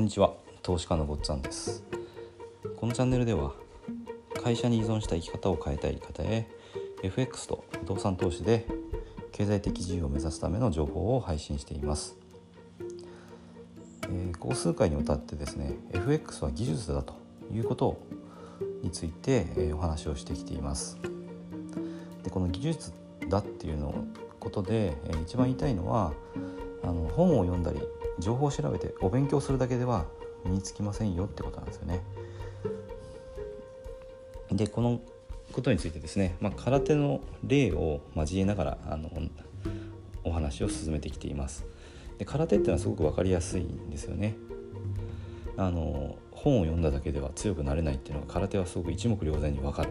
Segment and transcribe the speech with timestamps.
[0.00, 0.32] こんにちは。
[0.62, 1.84] 投資家のごっつぁんです。
[2.78, 3.52] このチャンネルでは
[4.42, 6.48] 会社に依存した生き方を変えたい方へ
[7.02, 8.66] FX と不動産投資で
[9.30, 12.16] 経済的自由を目指すための情報を配信しています、
[14.04, 17.12] えー、こ数回にわたってですね FX は技術だと
[17.52, 18.00] いうこと
[18.82, 20.96] について、えー、お話をしてきています。
[22.22, 22.94] でこの技術
[23.28, 24.06] だっていうの
[24.38, 26.14] ことで、えー、一番言いたいのは
[26.82, 27.80] あの本を読んだり
[28.20, 30.06] 情報を調べてお勉強するだけでは
[30.44, 32.00] 身につきませんよってことなんですよね。
[34.52, 35.00] でこの
[35.52, 39.10] ことについてですね、まあ、空手の例を交えながらあの
[40.24, 41.64] お話を進めてきています。
[42.18, 44.36] で空手っていうのはすごく分かりやすいんですよね。
[45.56, 49.90] あの本を読んだだけでは強くなれないっていうのが空手はすごく一目瞭然に分かる。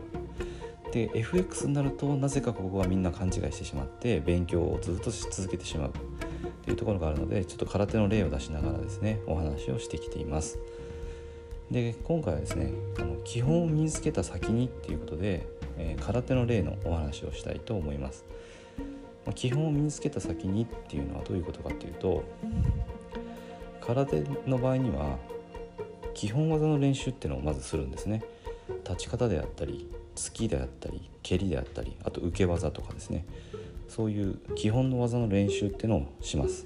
[0.91, 5.91] で FX になるとなぜかここはみんな勘違いしてしまって勉強をずっとし続けてしまう
[6.69, 10.59] というところがあるのでちょっと空手の例を出しながらですねお話をしてきています。
[11.71, 18.23] で今回はですねあの基本を身につけた先にっていうことで、えー、空手の例のお話をしたいと思います。
[19.25, 22.23] まあ、基本を身につけた先にっていうのはどういうことかっていうと
[23.81, 25.17] 空手の場合には
[26.13, 28.23] 基本技の練習っていうのをまずするんですね。
[28.83, 33.25] 立ち方であったり突きであったり蹴りであったりあと受け技とかですね
[33.89, 36.65] そういう基本の技の練習っていうのをします。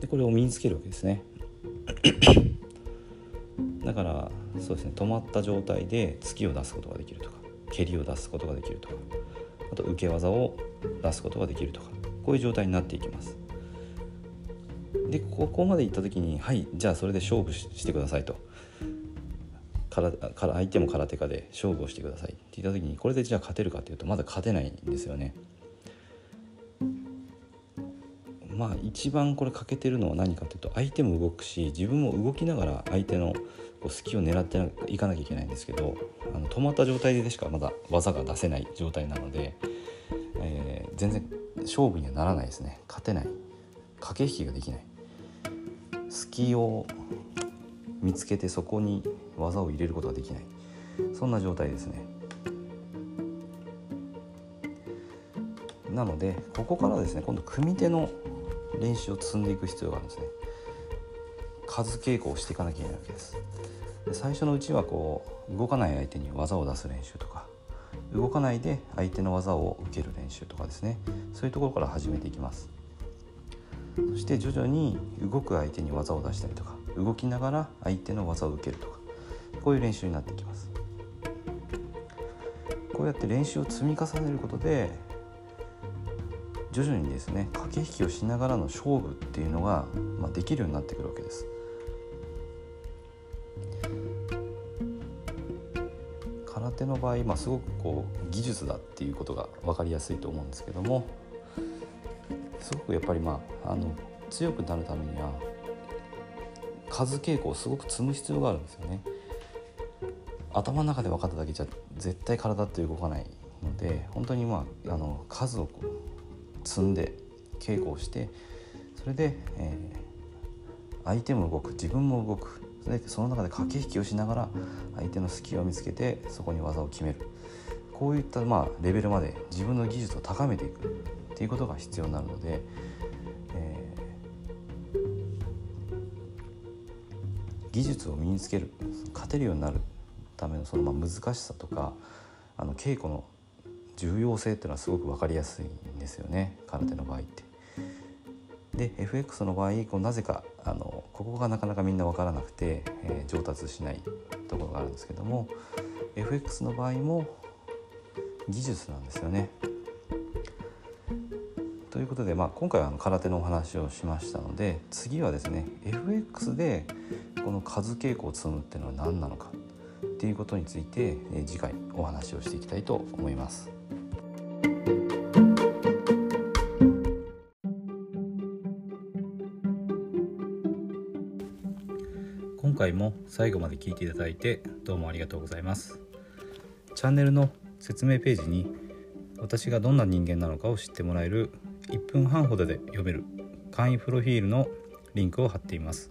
[0.00, 1.22] でこれを身につけるわけですね。
[3.84, 4.92] だからそうですね。
[4.94, 7.36] 止まった状態で突きを出すことができるとか
[7.70, 8.94] 蹴りを出すことができるとか
[9.72, 10.56] あと受け技を
[11.02, 11.86] 出すことができるとか
[12.24, 13.38] こういう状態になっていきます。
[15.08, 18.36] でここまでいった時にはいじゃあそれで勝負してくださいと。
[19.92, 20.12] から
[20.54, 22.32] 相手も空手家で勝負をしてください。
[22.32, 25.34] って言った時にこれでじゃあ勝てるかっていうとまだ勝てないんですよね。
[28.54, 33.32] まあ一番これ欠けてるのは何かというと相手も動くし自分も動きながら相手の
[33.88, 35.96] 隙を狙っていかなきゃいけないんですけど
[36.34, 39.56] あの止まった状態でしかまだ技が出せない状態なので、
[40.36, 41.28] えー、全然
[41.62, 42.80] 勝負にはならないですね。
[42.88, 43.28] 勝てない。
[44.00, 44.84] 駆け引きができない。
[46.10, 46.86] 隙を
[48.02, 49.02] 見つけてそこに
[49.36, 50.44] 技を入れることができない。
[51.14, 52.04] そんな状態ですね。
[55.90, 58.08] なのでここからですね今度組手の
[58.80, 60.26] 練習を積んでいく必要があるんですね。
[61.66, 63.36] 数稽古をしていかなきゃいけないわけです。
[64.06, 67.46] で最初のうちはこう動かない相手に技を出す練習とか
[68.12, 70.98] 動かないで相手の技を受ける練習とかですね。
[71.34, 72.68] そういうところから始めていきます。
[74.12, 78.98] そして徐々に動く相手に技を出したりとか動きながら相手の技を受けるとか
[79.62, 80.70] こういう練習になってきます。
[82.92, 84.90] こうやって練習を積み重ねることで
[86.72, 89.86] 徐々にですね駆け引きをしながらの勝負っていうのが、
[90.18, 91.46] まあ、できるようになってくるわけです。
[96.46, 101.06] 空手の場合、まあ、すごくこう技術だっていうことが分かりやすいと思うんですけども
[102.60, 103.92] すごくやっぱりまああの
[104.30, 105.32] 強くなるためには
[106.92, 109.02] 数稽古をすごく積む必要があるんですよね。
[110.52, 111.66] 頭の中で分かっただけじゃ
[111.96, 113.26] 絶対体って動かない
[113.62, 115.68] ので本当にまああの数を
[116.62, 117.14] 積んで
[117.58, 118.28] 稽古をして
[119.02, 124.48] それで、えー、相手も動く自分も動くそれでその中で駆け引きをしながら
[124.96, 127.20] 相手の隙を見つけてそこに技を決める
[127.94, 131.02] こういったまあレベルまで自分の技術を高めていく
[131.32, 132.60] っていうことが必要になるので
[137.72, 138.72] 技術を身につける
[139.12, 139.80] 勝てるようになる
[140.36, 141.92] ためのそのまあ難しさとか
[142.56, 143.24] あの稽古の
[143.96, 147.42] 重要性っていうのはすごく分かりやすいんですよね空手の場合って。
[148.74, 154.00] で FX の場合こうなぜかあのここがなかなかみんな分からなくて、えー、上達しない
[154.48, 155.46] ところがあるんですけども
[156.16, 157.26] FX の場合も
[158.48, 159.50] 技術なんですよね。
[161.90, 166.86] ということで、まあ、今回は空手のお話をしましたので次はですね FX で
[167.44, 169.50] この数傾向を積むっていうのは何なのか
[170.04, 171.16] っていうことについて、
[171.46, 173.70] 次回お話をしていきたいと思います。
[182.58, 186.00] 今回も最後まで聞いていただいてどうもありがとうございます。
[186.94, 188.72] チャンネルの説明ページに
[189.38, 191.50] 私がどんな人間なのかを知ってもらえる
[191.88, 193.24] 1分半ほどで読める
[193.72, 194.68] 簡易プロフィールの
[195.14, 196.10] リンクを貼っています。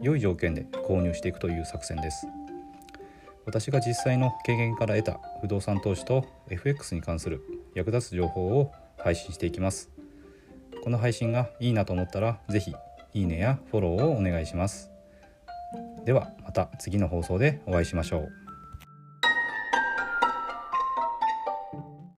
[0.00, 2.26] 良い条件で購入していくという作戦です。
[3.44, 7.42] 私が実際の経験から得た不動産投資と FX に関する
[7.74, 9.90] 役立つ情報を配信していきます。
[10.82, 12.74] この配信がいいなと思ったら是非
[13.14, 14.90] いいねやフォローをお願いします。
[16.04, 18.45] ではまた次の放送でお会いしましょう。